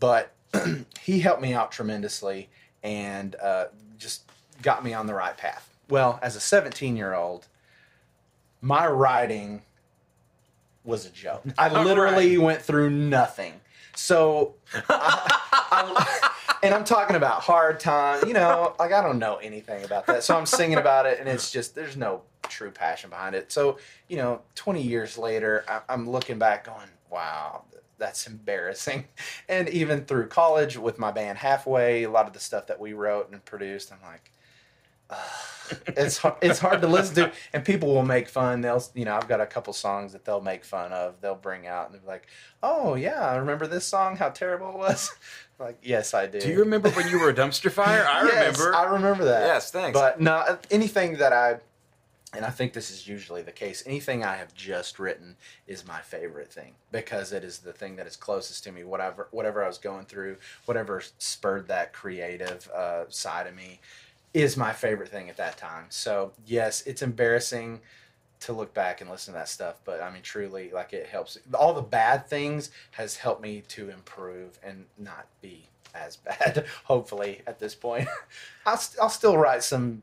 But 0.00 0.32
he 1.00 1.20
helped 1.20 1.40
me 1.42 1.54
out 1.54 1.70
tremendously, 1.72 2.48
and 2.82 3.36
uh, 3.36 3.66
just 3.98 4.22
got 4.62 4.84
me 4.84 4.92
on 4.94 5.06
the 5.06 5.14
right 5.14 5.36
path. 5.36 5.68
Well, 5.88 6.18
as 6.22 6.34
a 6.34 6.40
17 6.40 6.96
year 6.96 7.14
old, 7.14 7.46
my 8.60 8.86
writing 8.86 9.62
was 10.84 11.06
a 11.06 11.10
joke. 11.10 11.42
I 11.58 11.68
All 11.74 11.84
literally 11.84 12.36
went 12.38 12.62
through 12.62 12.90
nothing. 12.90 13.60
So, 13.94 14.54
I, 14.88 15.30
I, 15.70 16.30
and 16.66 16.74
I'm 16.74 16.84
talking 16.84 17.14
about 17.14 17.42
hard 17.42 17.78
time, 17.78 18.26
you 18.26 18.34
know, 18.34 18.74
like 18.78 18.92
I 18.92 19.00
don't 19.00 19.18
know 19.18 19.36
anything 19.36 19.84
about 19.84 20.06
that. 20.06 20.24
So 20.24 20.36
I'm 20.36 20.46
singing 20.46 20.78
about 20.78 21.06
it, 21.06 21.20
and 21.20 21.28
it's 21.28 21.50
just 21.50 21.74
there's 21.74 21.96
no 21.96 22.22
true 22.48 22.70
passion 22.70 23.08
behind 23.10 23.34
it. 23.34 23.52
So, 23.52 23.78
you 24.08 24.16
know, 24.16 24.40
20 24.56 24.82
years 24.82 25.16
later, 25.16 25.64
I'm 25.88 26.10
looking 26.10 26.38
back, 26.38 26.64
going, 26.64 26.88
"Wow, 27.08 27.64
that's 27.98 28.26
embarrassing." 28.26 29.04
And 29.48 29.68
even 29.68 30.04
through 30.04 30.26
college 30.26 30.76
with 30.76 30.98
my 30.98 31.12
band 31.12 31.38
Halfway, 31.38 32.02
a 32.02 32.10
lot 32.10 32.26
of 32.26 32.32
the 32.32 32.40
stuff 32.40 32.66
that 32.66 32.80
we 32.80 32.94
wrote 32.94 33.30
and 33.30 33.44
produced, 33.44 33.92
I'm 33.92 34.02
like, 34.02 34.32
it's 35.88 36.18
hard, 36.18 36.36
it's 36.42 36.58
hard 36.58 36.80
to 36.82 36.88
listen 36.88 37.14
to, 37.16 37.32
and 37.52 37.64
people 37.64 37.94
will 37.94 38.04
make 38.04 38.28
fun. 38.28 38.60
They'll, 38.60 38.82
you 38.94 39.04
know, 39.04 39.14
I've 39.14 39.28
got 39.28 39.40
a 39.40 39.46
couple 39.46 39.72
songs 39.72 40.12
that 40.12 40.24
they'll 40.24 40.40
make 40.40 40.64
fun 40.64 40.92
of. 40.92 41.20
They'll 41.20 41.34
bring 41.34 41.66
out 41.66 41.90
and 41.90 41.94
they're 41.94 42.08
like, 42.08 42.26
"Oh 42.62 42.94
yeah, 42.94 43.26
I 43.26 43.36
remember 43.36 43.66
this 43.66 43.84
song? 43.84 44.16
How 44.16 44.28
terrible 44.30 44.70
it 44.70 44.78
was." 44.78 45.10
like, 45.58 45.78
yes, 45.82 46.14
I 46.14 46.26
do. 46.26 46.40
Do 46.40 46.48
you 46.48 46.60
remember 46.60 46.90
when 46.90 47.08
you 47.08 47.18
were 47.18 47.30
a 47.30 47.34
dumpster 47.34 47.70
fire? 47.70 48.06
I 48.08 48.24
Yes, 48.26 48.58
remember. 48.58 48.76
I 48.76 48.84
remember 48.84 49.24
that. 49.24 49.46
Yes, 49.46 49.70
thanks. 49.70 49.98
But 49.98 50.20
no, 50.20 50.58
anything 50.70 51.18
that 51.18 51.32
I 51.32 51.60
and 52.36 52.44
I 52.44 52.50
think 52.50 52.72
this 52.72 52.90
is 52.90 53.08
usually 53.08 53.42
the 53.42 53.52
case. 53.52 53.82
Anything 53.86 54.24
I 54.24 54.36
have 54.36 54.54
just 54.54 54.98
written 54.98 55.36
is 55.66 55.86
my 55.86 56.00
favorite 56.00 56.52
thing 56.52 56.74
because 56.92 57.32
it 57.32 57.42
is 57.44 57.58
the 57.58 57.72
thing 57.72 57.96
that 57.96 58.06
is 58.06 58.16
closest 58.16 58.64
to 58.64 58.72
me. 58.72 58.84
Whatever 58.84 59.28
whatever 59.30 59.64
I 59.64 59.68
was 59.68 59.78
going 59.78 60.04
through, 60.04 60.36
whatever 60.66 61.02
spurred 61.18 61.68
that 61.68 61.92
creative 61.92 62.68
uh, 62.74 63.04
side 63.08 63.46
of 63.46 63.54
me, 63.54 63.80
is 64.36 64.54
my 64.54 64.70
favorite 64.70 65.08
thing 65.08 65.30
at 65.30 65.38
that 65.38 65.56
time. 65.56 65.86
So 65.88 66.32
yes, 66.44 66.82
it's 66.86 67.00
embarrassing 67.00 67.80
to 68.40 68.52
look 68.52 68.74
back 68.74 69.00
and 69.00 69.08
listen 69.08 69.32
to 69.32 69.38
that 69.38 69.48
stuff, 69.48 69.80
but 69.86 70.02
I 70.02 70.12
mean, 70.12 70.20
truly, 70.20 70.70
like 70.70 70.92
it 70.92 71.06
helps. 71.06 71.38
All 71.54 71.72
the 71.72 71.80
bad 71.80 72.26
things 72.28 72.70
has 72.90 73.16
helped 73.16 73.40
me 73.40 73.62
to 73.68 73.88
improve 73.88 74.58
and 74.62 74.84
not 74.98 75.26
be 75.40 75.64
as 75.94 76.16
bad. 76.16 76.66
Hopefully, 76.84 77.40
at 77.46 77.58
this 77.58 77.74
point, 77.74 78.06
I'll, 78.66 78.76
st- 78.76 79.02
I'll 79.02 79.08
still 79.08 79.38
write 79.38 79.62
some. 79.62 80.02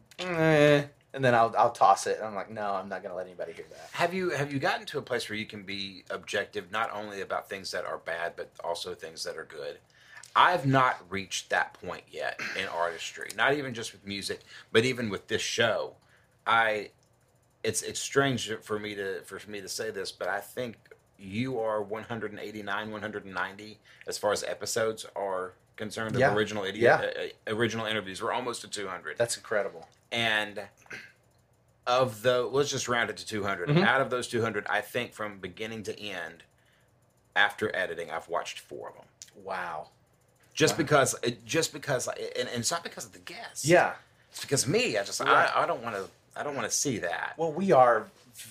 And 1.16 1.24
then 1.24 1.36
I'll 1.36 1.54
I'll 1.56 1.72
toss 1.72 2.08
it. 2.08 2.18
And 2.18 2.26
I'm 2.26 2.34
like, 2.34 2.50
no, 2.50 2.74
I'm 2.74 2.90
not 2.90 3.04
gonna 3.04 3.14
let 3.14 3.28
anybody 3.28 3.54
hear 3.54 3.66
that. 3.70 3.90
Have 3.92 4.16
you 4.16 4.32
have 4.32 4.52
you 4.52 4.58
gotten 4.58 4.88
to 4.88 4.98
a 4.98 5.02
place 5.04 5.30
where 5.30 5.38
you 5.38 5.46
can 5.46 5.62
be 5.62 6.06
objective 6.10 6.72
not 6.72 6.90
only 6.92 7.22
about 7.22 7.48
things 7.48 7.70
that 7.70 7.86
are 7.86 8.00
bad 8.00 8.34
but 8.36 8.50
also 8.64 8.96
things 8.96 9.24
that 9.26 9.38
are 9.38 9.46
good? 9.46 9.78
I've 10.36 10.66
not 10.66 11.00
reached 11.10 11.50
that 11.52 11.74
point 11.74 12.04
yet 12.10 12.40
in 12.60 12.68
artistry. 12.68 13.30
Not 13.38 13.54
even 13.54 13.74
just 13.74 13.92
with 13.92 14.06
music, 14.06 14.40
but 14.72 14.84
even 14.86 15.10
with 15.10 15.28
this 15.28 15.42
show. 15.42 15.96
I 16.48 16.90
it's 17.64 17.82
it's 17.82 18.00
strange 18.00 18.52
for 18.62 18.80
me 18.80 18.96
to 18.96 19.22
for 19.22 19.40
me 19.50 19.62
to 19.62 19.70
say 19.70 19.92
this, 19.92 20.12
but 20.12 20.28
I 20.28 20.40
think 20.40 20.76
you 21.20 21.60
are 21.60 21.82
189, 21.82 22.92
190 22.92 23.80
as 24.08 24.18
far 24.18 24.32
as 24.34 24.44
episodes 24.44 25.06
are 25.16 25.54
concerned 25.76 26.18
Yeah. 26.18 26.32
of 26.32 26.38
original 26.38 26.64
idiot 26.66 26.84
Yeah. 26.84 27.24
uh, 27.52 27.56
original 27.56 27.86
interviews. 27.86 28.22
We're 28.22 28.34
almost 28.34 28.62
to 28.62 28.68
200 28.68 29.18
That's 29.18 29.38
incredible. 29.38 29.88
and 30.12 30.68
of 31.88 32.22
the 32.22 32.42
let's 32.44 32.70
just 32.70 32.88
round 32.88 33.10
it 33.10 33.18
to 33.18 33.26
200 33.26 33.70
Mhm. 33.70 33.84
out 33.86 34.00
of 34.02 34.10
those 34.10 34.30
200 34.30 34.66
i 34.70 34.80
think 34.80 35.12
from 35.14 35.40
beginning 35.40 35.84
to 35.84 36.00
end 36.00 36.44
after 37.36 37.76
editing 37.76 38.10
i've 38.10 38.30
watched 38.30 38.58
four 38.60 38.88
of 38.90 38.96
them 38.96 39.06
Wow. 39.36 39.90
Just 40.54 40.74
Wow. 40.74 40.78
because 40.78 41.16
just 41.46 41.74
because 41.74 42.08
and, 42.08 42.48
and 42.50 42.60
it's 42.60 42.72
not 42.72 42.84
because 42.84 43.06
of 43.06 43.12
the 43.14 43.20
guests 43.20 43.66
Yeah. 43.66 43.94
it's 44.32 44.42
because 44.42 44.64
of 44.64 44.70
me 44.70 44.98
i 44.98 45.04
just 45.04 45.20
Right. 45.20 45.50
I, 45.56 45.64
I 45.64 45.66
don't 45.66 45.82
want 45.84 45.96
to 45.96 46.06
i 46.36 46.44
don't 46.44 46.56
want 46.56 46.70
to 46.70 46.76
see 46.76 47.00
that 47.00 47.34
Well, 47.38 47.52
we 47.52 47.72
are 47.72 48.08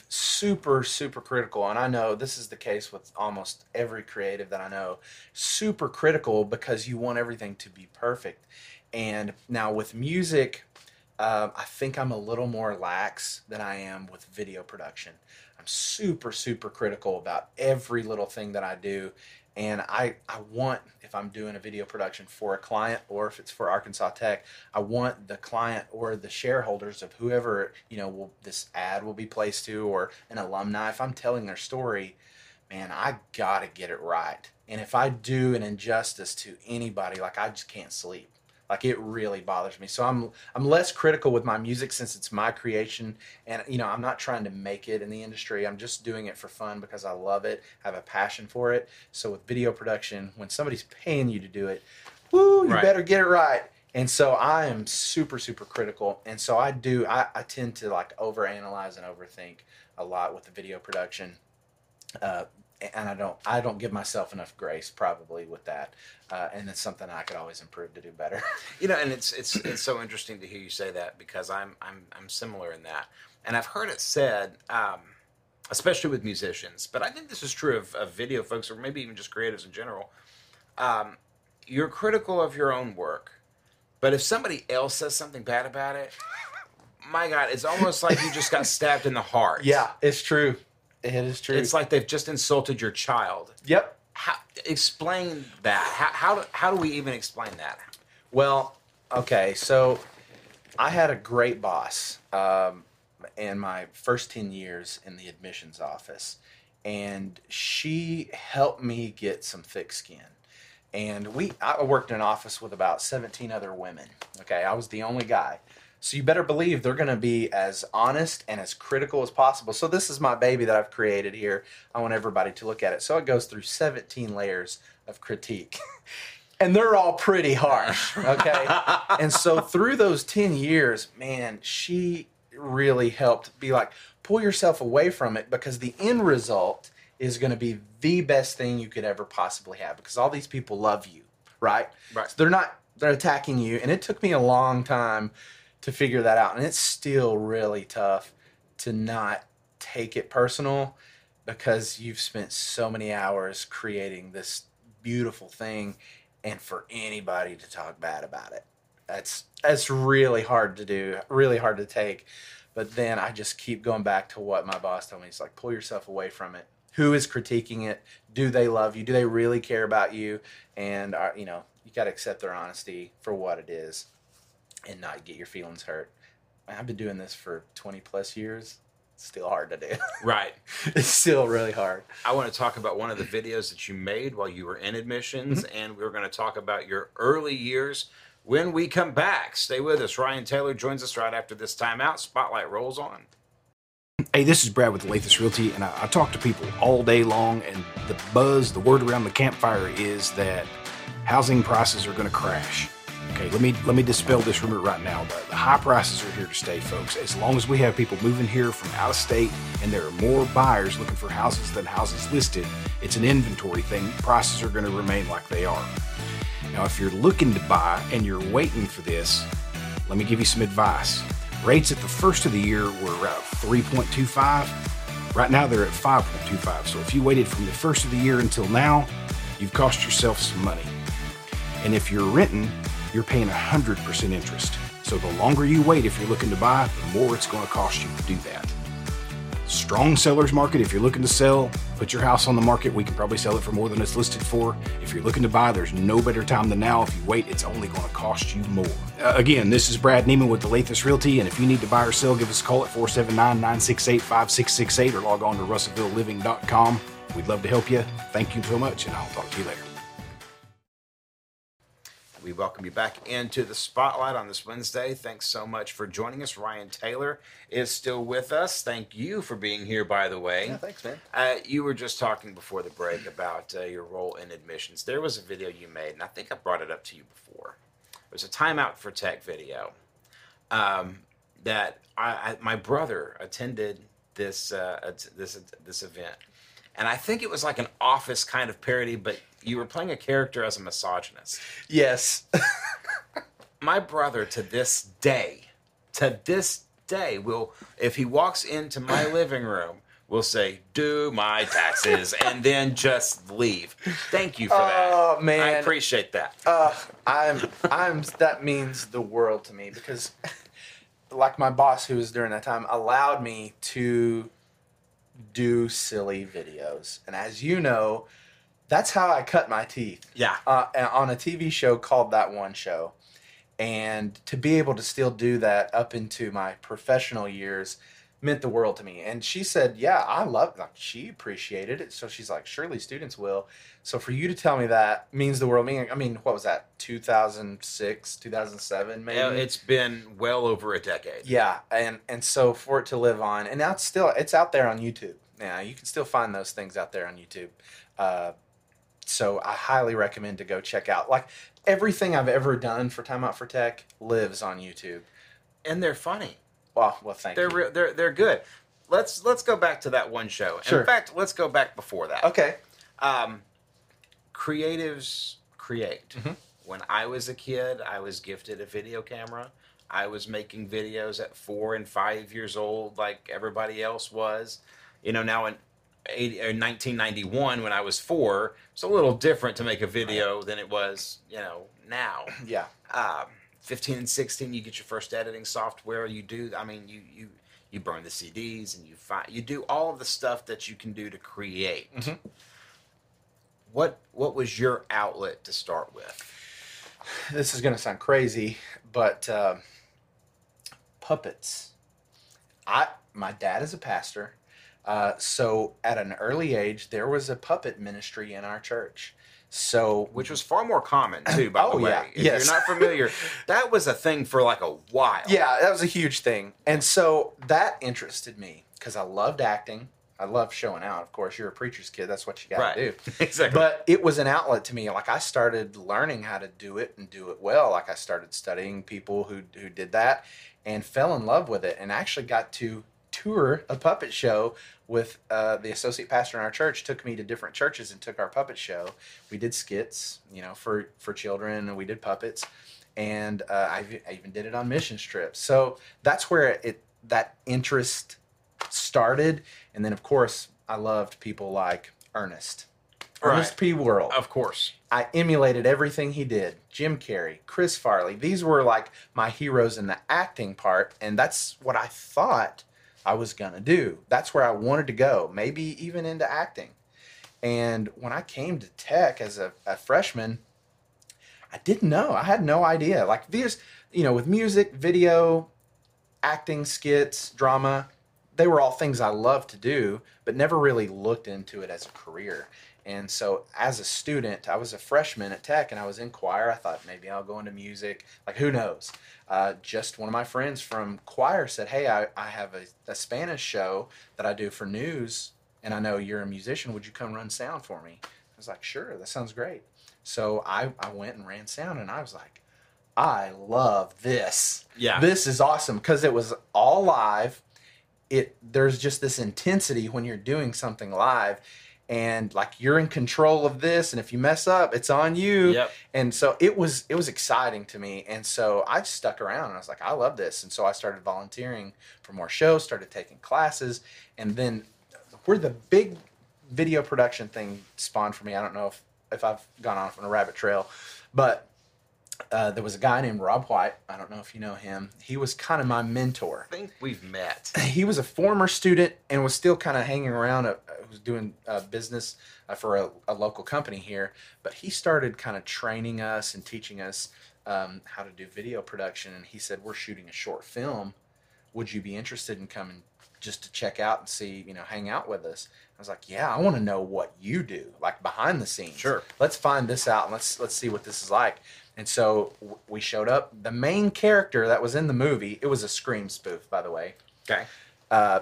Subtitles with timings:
[0.08, 1.68] super, super critical.
[1.68, 4.98] And I know this is the case with almost every creative that I know.
[5.32, 8.46] Super critical because you want everything to be perfect.
[8.92, 10.62] And now with music,
[11.18, 15.14] um, I think I'm a little more lax than I am with video production.
[15.58, 19.10] I'm super, super critical about every little thing that I do.
[19.56, 23.38] And I, I want, if I'm doing a video production for a client or if
[23.38, 28.08] it's for Arkansas Tech, I want the client or the shareholders of whoever, you know,
[28.08, 32.16] will, this ad will be placed to or an alumni, if I'm telling their story,
[32.70, 34.50] man, I gotta get it right.
[34.66, 38.30] And if I do an injustice to anybody, like I just can't sleep.
[38.70, 39.86] Like it really bothers me.
[39.86, 43.16] So I'm I'm less critical with my music since it's my creation
[43.46, 45.66] and you know, I'm not trying to make it in the industry.
[45.66, 47.62] I'm just doing it for fun because I love it.
[47.84, 48.88] I have a passion for it.
[49.10, 51.82] So with video production, when somebody's paying you to do it,
[52.30, 52.82] woo, you Right.
[52.82, 53.62] better get it right.
[53.94, 56.22] And so I am super, super critical.
[56.24, 59.58] And so I do I, I tend to like overanalyze and overthink
[59.98, 61.36] a lot with the video production.
[62.20, 62.44] Uh,
[62.94, 65.94] and I don't I don't give myself enough grace probably with that.
[66.30, 68.42] Uh, and it's something I could always improve to do better.
[68.80, 71.76] you know and it's it's it's so interesting to hear you say that because i'm
[71.80, 73.06] i'm i'm similar in that
[73.44, 75.00] and i've heard it said um
[75.70, 79.00] especially with musicians but i think this is true of, of video folks or maybe
[79.00, 80.10] even just creatives in general
[80.78, 81.16] um
[81.66, 83.32] you're critical of your own work
[84.00, 86.12] but if somebody else says something bad about it
[87.10, 90.56] my god it's almost like you just got stabbed in the heart yeah, it's true.
[91.02, 91.56] It is true.
[91.56, 93.98] it's like they've just insulted your child yep.
[94.12, 94.34] how
[94.66, 97.78] explain that how how do, how do we even explain that
[98.32, 98.78] Well,
[99.14, 100.00] okay, so
[100.78, 102.84] I had a great boss um,
[103.36, 106.38] in my first 10 years in the admissions office,
[106.82, 110.18] and she helped me get some thick skin.
[110.94, 114.06] And we, I worked in an office with about 17 other women.
[114.40, 115.58] Okay, I was the only guy.
[116.04, 119.72] So you better believe they're going to be as honest and as critical as possible.
[119.72, 121.62] So this is my baby that I've created here.
[121.94, 123.02] I want everybody to look at it.
[123.02, 125.78] So it goes through 17 layers of critique.
[126.60, 128.66] and they're all pretty harsh, okay?
[129.20, 133.92] and so through those 10 years, man, she really helped be like
[134.24, 136.90] pull yourself away from it because the end result
[137.20, 140.48] is going to be the best thing you could ever possibly have because all these
[140.48, 141.22] people love you,
[141.60, 141.88] right?
[142.12, 142.28] Right.
[142.28, 145.30] So they're not they're attacking you and it took me a long time
[145.82, 146.56] to figure that out.
[146.56, 148.32] And it's still really tough
[148.78, 149.44] to not
[149.78, 150.96] take it personal
[151.44, 154.64] because you've spent so many hours creating this
[155.02, 155.96] beautiful thing
[156.44, 158.64] and for anybody to talk bad about it.
[159.06, 162.26] That's that's really hard to do really hard to take.
[162.74, 165.28] But then i just keep going back to what my boss told me.
[165.28, 166.66] It's like pull yourself away from it.
[166.94, 168.02] Who is critiquing it?
[168.32, 169.02] Do they love you?
[169.02, 170.40] Do they really care about you?
[170.76, 174.06] And are, you know you got to accept their honesty for what it is
[174.88, 176.10] and not get your feelings hurt
[176.68, 178.78] i've been doing this for 20 plus years
[179.14, 180.52] it's still hard to do right
[180.86, 183.94] it's still really hard I want to talk about one of the videos that you
[183.94, 185.76] made while you were in admissions, Mm-hmm.
[185.76, 188.06] and we're going to talk about your early years
[188.44, 189.56] when we come back.
[189.56, 190.18] Stay with us.
[190.18, 192.18] Ryan Taylor joins us right after this timeout.
[192.20, 193.22] Spotlight rolls on.
[194.32, 197.24] Hey, this is Brad with Lathis Realty, and I, I talk to people all day
[197.24, 200.64] long, and the buzz, the word around the campfire is that
[201.24, 202.88] housing prices are going to crash.
[203.42, 205.24] Okay, let me let me dispel this rumor right now.
[205.24, 207.16] The, the high prices are here to stay, folks.
[207.16, 209.50] As long as we have people moving here from out of state,
[209.82, 212.64] and there are more buyers looking for houses than houses listed,
[213.00, 214.08] it's an inventory thing.
[214.18, 215.84] Prices are going to remain like they are.
[216.72, 219.44] Now, if you're looking to buy and you're waiting for this,
[220.08, 221.20] let me give you some advice.
[221.64, 225.34] Rates at the first of the year were around 3.25.
[225.34, 226.86] Right now they're at 5.25.
[226.86, 229.04] So if you waited from the first of the year until now,
[229.58, 230.84] you've cost yourself some money.
[231.84, 232.70] And if you're renting,
[233.14, 234.78] you're paying 100% interest.
[235.02, 237.70] So the longer you wait if you're looking to buy, the more it's going to
[237.70, 238.72] cost you to do that.
[239.66, 240.82] Strong seller's market.
[240.82, 242.92] If you're looking to sell, put your house on the market.
[242.92, 244.76] We can probably sell it for more than it's listed for.
[245.00, 247.02] If you're looking to buy, there's no better time than now.
[247.04, 248.84] If you wait, it's only going to cost you more.
[249.18, 251.86] Uh, again, this is Brad Neiman with the Lathis Realty, and if you need to
[251.86, 255.62] buy or sell, give us a call at 479 968 5668 or log on to
[255.62, 257.00] russellvilleliving.com.
[257.34, 258.04] We'd love to help you.
[258.32, 259.91] Thank you so much, and I'll talk to you later.
[262.42, 265.14] We welcome you back into the spotlight on this Wednesday.
[265.14, 266.58] Thanks so much for joining us.
[266.58, 267.38] Ryan Taylor
[267.70, 268.82] is still with us.
[268.82, 270.66] Thank you for being here, by the way.
[270.66, 271.20] Yeah, thanks, man.
[271.32, 275.04] Uh, you were just talking before the break about uh, your role in admissions.
[275.04, 277.22] There was a video you made, and I think I brought it up to you
[277.32, 277.76] before.
[278.12, 279.92] It was a timeout for tech video
[280.72, 281.20] um,
[281.62, 284.00] that I, I, my brother attended
[284.34, 286.34] this uh, this this event,
[286.96, 290.10] and I think it was like an office kind of parody, but you were playing
[290.10, 291.60] a character as a misogynist.
[291.88, 292.44] Yes.
[293.80, 295.62] My brother to this day,
[296.14, 299.96] to this day, will if he walks into my living room,
[300.28, 303.94] will say, "Do my taxes," and then just leave.
[304.30, 305.10] Thank you for that.
[305.12, 305.60] Oh, man.
[305.60, 306.54] I appreciate that.
[306.64, 306.94] Uh,
[307.26, 308.22] I'm, I'm.
[308.38, 310.32] That means the world to me because,
[311.30, 314.48] like my boss, who was during that time, allowed me to
[315.52, 318.26] do silly videos, and as you know,
[318.88, 320.30] that's how I cut my teeth.
[320.34, 320.56] Yeah.
[320.66, 323.12] Uh, on a TV show called That One Show,
[323.78, 327.96] and to be able to still do that up into my professional years
[328.42, 329.20] meant the world to me.
[329.20, 333.38] And she said, "Yeah, I love." Like she appreciated it, so she's like, "Surely students
[333.38, 333.68] will."
[334.02, 335.88] So for you to tell me that means the world.
[335.88, 336.86] I mean, I mean, what was that?
[336.98, 339.38] Two thousand six, two thousand seven, maybe.
[339.38, 341.46] Yeah, it's been well over a decade.
[341.46, 344.72] Yeah, and and so for it to live on, and now it's still it's out
[344.72, 345.36] there on YouTube.
[345.60, 347.68] Yeah, you can still find those things out there on YouTube.
[348.18, 348.52] Uh,
[349.24, 351.30] so I highly recommend to go check out.
[351.30, 351.48] Like
[351.86, 355.22] everything I've ever done for Time Out for Tech lives on YouTube.
[355.84, 356.56] and they're funny.
[356.94, 357.76] Well, well, thank They're you.
[357.76, 358.60] re- they're they're good.
[359.08, 360.80] Let's let's go back to that one show.
[360.82, 361.00] Sure.
[361.00, 362.44] In fact, let's go back before that.
[362.44, 362.76] okay.
[363.18, 363.62] Um,
[364.54, 366.30] creatives create.
[366.30, 366.56] Mhm.
[366.84, 369.70] When I was a kid, I was gifted a video camera.
[370.10, 374.80] I was making videos at four and five years old, like everybody else was.
[375.22, 375.76] You know, now in
[376.26, 380.62] 80, or 1991, when I was four, it's a little different to make a video
[380.62, 382.44] than it was, you know, now.
[382.66, 382.86] Yeah.
[383.12, 383.46] Um,
[383.82, 386.24] 15 and 16, you get your first editing software.
[386.26, 387.48] You do, I mean, you you
[387.90, 390.94] you burn the CDs and you find you do all of the stuff that you
[390.94, 392.14] can do to create.
[392.14, 392.38] Mhm.
[393.92, 396.58] What what was your outlet to start with?
[397.52, 398.78] This is going to sound crazy,
[399.12, 399.76] but uh,
[401.20, 401.90] puppets.
[402.86, 404.54] I my dad is a pastor,
[405.04, 409.34] uh, so at an early age there was a puppet ministry in our church.
[409.74, 412.10] So Which was far more common too, by Oh, the way.
[412.10, 412.24] yeah.
[412.34, 412.66] If Yes.
[412.66, 413.30] you're not familiar,
[413.68, 415.40] that was a thing for like a while.
[415.48, 416.74] Yeah, that was a huge thing.
[416.86, 420.08] And so that interested me because I loved acting.
[420.38, 421.22] I loved showing out.
[421.22, 422.26] Of course, you're a preacher's kid.
[422.26, 422.94] That's what you got right.
[422.96, 423.16] to do.
[423.40, 423.78] exactly.
[423.78, 425.08] But it was an outlet to me.
[425.08, 427.92] Like I started learning how to do it and do it well.
[427.92, 430.44] Like I started studying people who who did that
[430.84, 434.74] and fell in love with it and actually got to tour a puppet show
[435.12, 438.38] with uh, the associate pastor in our church took me to different churches and took
[438.38, 439.10] our puppet show
[439.50, 442.64] we did skits you know for for children and we did puppets
[443.16, 447.56] and uh, I, I even did it on mission trips so that's where it that
[447.66, 448.36] interest
[448.88, 449.62] started
[449.94, 452.86] and then of course i loved people like ernest
[453.42, 453.54] Right.
[453.54, 453.92] Ernest P.
[453.92, 454.92] Worrell of course.
[455.10, 456.76] I emulated everything he did.
[456.88, 458.36] Jim Carrey, Chris Farley.
[458.36, 462.84] These were like my heroes in the acting part, and that's what I thought
[463.24, 464.18] I was gonna do.
[464.28, 466.90] That's where I wanted to go, maybe even into acting.
[467.62, 470.58] And when I came to tech as a, a freshman,
[471.72, 472.32] I didn't know.
[472.32, 473.24] I had no idea.
[473.24, 473.78] Like these,
[474.12, 475.70] you know, with music, video,
[476.42, 478.08] acting, skits, drama,
[478.62, 482.06] they were all things I loved to do, but never really looked into it as
[482.06, 482.68] a career.
[483.04, 486.30] And so, as a student, I was a freshman at Tech, and I was in
[486.30, 486.70] choir.
[486.70, 488.24] I thought maybe I'll go into music.
[488.46, 489.10] Like, who knows?
[489.48, 493.16] Uh, just one of my friends from choir said, "Hey, I, I have a, a
[493.16, 495.50] Spanish show that I do for news,
[495.82, 496.92] and I know you're a musician.
[496.92, 499.82] Would you come run sound for me?" I was like, "Sure, that sounds great."
[500.22, 502.60] So I I went and ran sound, and I was like,
[503.16, 504.84] "I love this.
[504.96, 505.18] Yeah.
[505.18, 507.60] This is awesome because it was all live.
[508.32, 511.60] It there's just this intensity when you're doing something live."
[512.08, 515.70] and like you're in control of this and if you mess up it's on you
[515.70, 515.90] Yep.
[516.12, 519.74] and so it was it was exciting to me and so i stuck around and
[519.74, 521.92] i was like i love this and so i started volunteering
[522.22, 524.00] for more shows started taking classes
[524.36, 524.84] and then
[525.44, 526.16] where the big
[526.72, 530.24] video production thing spawned for me i don't know if if i've gone off on
[530.24, 530.88] a rabbit trail
[531.32, 531.68] but
[532.50, 535.10] uh, there was a guy named rob white i don't know if you know him
[535.22, 537.70] he was kind of my mentor I think we've met.
[537.80, 540.66] he was a former student and was still kind of hanging around.
[540.66, 540.74] Uh,
[541.12, 542.36] was doing uh, business
[542.68, 546.64] uh, for a, a local company here, but he started kind of training us and
[546.64, 547.28] teaching us
[547.66, 549.34] um, how to do video production.
[549.34, 551.14] And he said, "We're shooting a short film.
[551.74, 553.02] Would you be interested in coming
[553.40, 556.28] just to check out and see, you know, hang out with us?" I was like,
[556.28, 558.96] "Yeah, I want to know what you do, like behind the scenes.
[558.98, 559.22] Sure.
[559.38, 561.58] Let's find this out and let's let's see what this is like."
[561.96, 563.52] And so w- we showed up.
[563.62, 566.90] The main character that was in the movie, it was a Scream spoof, by the
[566.90, 567.14] way
[567.50, 567.64] Okay.
[568.10, 568.40] uh,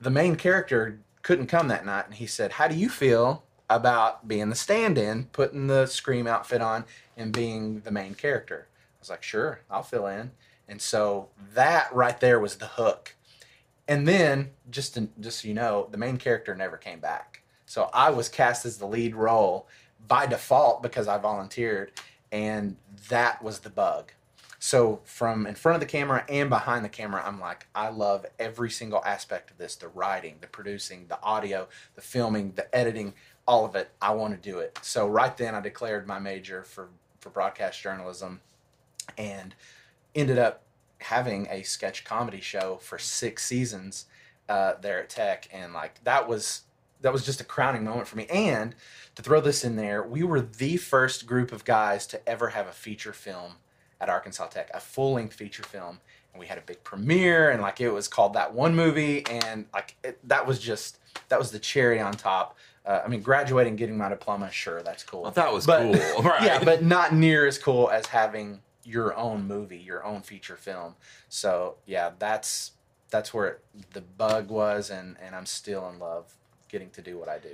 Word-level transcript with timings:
the 0.00 0.10
main 0.10 0.36
character 0.36 0.98
couldn't 1.22 1.48
come 1.48 1.68
that 1.68 1.84
night, 1.84 2.06
and 2.06 2.14
he 2.14 2.26
said, 2.26 2.52
"How 2.52 2.68
do 2.68 2.74
you 2.76 2.88
feel 2.88 3.42
about 3.68 4.26
being 4.28 4.48
the 4.48 4.54
stand-in, 4.56 5.24
putting 5.32 5.66
the 5.66 5.84
scream 5.86 6.26
outfit 6.26 6.62
on, 6.62 6.84
and 7.16 7.32
being 7.32 7.80
the 7.80 7.90
main 7.90 8.14
character?" 8.14 8.68
I 8.70 8.96
was 9.00 9.10
like, 9.10 9.22
"Sure, 9.22 9.60
I'll 9.70 9.82
fill 9.82 10.06
in." 10.06 10.30
And 10.68 10.80
so 10.80 11.28
that 11.54 11.92
right 11.94 12.18
there 12.20 12.38
was 12.38 12.56
the 12.56 12.66
hook. 12.68 13.14
And 13.86 14.06
then, 14.06 14.50
just 14.70 14.94
to, 14.94 15.08
just 15.18 15.40
so 15.42 15.48
you 15.48 15.54
know, 15.54 15.88
the 15.90 15.96
main 15.98 16.16
character 16.18 16.54
never 16.54 16.76
came 16.76 17.00
back. 17.00 17.42
So 17.66 17.90
I 17.92 18.10
was 18.10 18.28
cast 18.28 18.64
as 18.64 18.78
the 18.78 18.86
lead 18.86 19.14
role 19.16 19.66
by 20.06 20.26
default 20.26 20.82
because 20.82 21.08
I 21.08 21.18
volunteered, 21.18 21.92
and 22.32 22.76
that 23.08 23.42
was 23.42 23.60
the 23.60 23.70
bug. 23.70 24.12
So 24.58 25.00
from 25.04 25.46
in 25.46 25.54
front 25.54 25.76
of 25.76 25.80
the 25.80 25.86
camera 25.86 26.24
and 26.28 26.50
behind 26.50 26.84
the 26.84 26.88
camera, 26.88 27.22
I'm 27.24 27.40
like, 27.40 27.66
I 27.74 27.90
love 27.90 28.26
every 28.38 28.70
single 28.70 29.02
aspect 29.04 29.50
of 29.50 29.58
this: 29.58 29.76
the 29.76 29.88
writing, 29.88 30.36
the 30.40 30.48
producing, 30.48 31.06
the 31.08 31.22
audio, 31.22 31.68
the 31.94 32.00
filming, 32.00 32.52
the 32.52 32.74
editing, 32.74 33.14
all 33.46 33.64
of 33.64 33.76
it. 33.76 33.90
I 34.02 34.12
want 34.14 34.34
to 34.40 34.50
do 34.50 34.58
it. 34.58 34.78
So 34.82 35.06
right 35.06 35.36
then, 35.36 35.54
I 35.54 35.60
declared 35.60 36.06
my 36.06 36.18
major 36.18 36.64
for 36.64 36.88
for 37.20 37.30
broadcast 37.30 37.80
journalism, 37.80 38.40
and 39.16 39.54
ended 40.14 40.38
up 40.38 40.62
having 41.00 41.46
a 41.50 41.62
sketch 41.62 42.04
comedy 42.04 42.40
show 42.40 42.78
for 42.82 42.98
six 42.98 43.44
seasons 43.44 44.06
uh, 44.48 44.74
there 44.80 45.00
at 45.00 45.08
Tech, 45.08 45.48
and 45.52 45.72
like 45.72 46.02
that 46.02 46.28
was 46.28 46.62
that 47.00 47.12
was 47.12 47.24
just 47.24 47.40
a 47.40 47.44
crowning 47.44 47.84
moment 47.84 48.08
for 48.08 48.16
me. 48.16 48.26
And 48.26 48.74
to 49.14 49.22
throw 49.22 49.40
this 49.40 49.64
in 49.64 49.76
there, 49.76 50.02
we 50.02 50.22
were 50.22 50.40
the 50.40 50.76
first 50.76 51.26
group 51.26 51.52
of 51.52 51.64
guys 51.64 52.06
to 52.08 52.28
ever 52.28 52.48
have 52.48 52.66
a 52.66 52.72
feature 52.72 53.12
film 53.12 53.54
at 54.00 54.08
Arkansas 54.08 54.46
Tech, 54.48 54.70
a 54.74 54.80
full 54.80 55.14
length 55.14 55.34
feature 55.34 55.62
film, 55.64 55.98
and 56.32 56.40
we 56.40 56.46
had 56.46 56.58
a 56.58 56.60
big 56.62 56.82
premiere, 56.84 57.50
and 57.50 57.60
like 57.62 57.80
it 57.80 57.90
was 57.90 58.06
called 58.08 58.34
that 58.34 58.52
one 58.54 58.74
movie, 58.76 59.26
and 59.26 59.66
like 59.72 59.96
it, 60.04 60.18
that 60.28 60.46
was 60.46 60.58
just 60.58 60.98
that 61.28 61.38
was 61.38 61.50
the 61.50 61.58
cherry 61.58 62.00
on 62.00 62.12
top. 62.14 62.56
Uh, 62.86 63.02
I 63.04 63.08
mean, 63.08 63.20
graduating, 63.22 63.76
getting 63.76 63.98
my 63.98 64.08
diploma, 64.08 64.50
sure, 64.50 64.82
that's 64.82 65.02
cool. 65.02 65.22
Well, 65.22 65.32
that 65.32 65.52
was 65.52 65.66
But- 65.66 65.82
cool. 65.82 66.22
Right. 66.22 66.42
yeah, 66.42 66.62
but 66.64 66.82
not 66.82 67.12
near 67.12 67.46
as 67.46 67.58
cool 67.58 67.90
as 67.90 68.06
having 68.06 68.60
your 68.84 69.14
own 69.16 69.46
movie, 69.46 69.76
your 69.76 70.04
own 70.04 70.22
feature 70.22 70.56
film. 70.56 70.94
So 71.28 71.76
yeah, 71.86 72.10
that's 72.18 72.72
that's 73.10 73.34
where 73.34 73.46
it, 73.48 73.62
the 73.92 74.00
bug 74.00 74.48
was, 74.48 74.90
and 74.90 75.16
and 75.20 75.34
I'm 75.34 75.46
still 75.46 75.88
in 75.90 75.98
love 75.98 76.32
getting 76.68 76.90
to 76.90 77.02
do 77.02 77.18
what 77.18 77.28
I 77.28 77.38
do. 77.38 77.46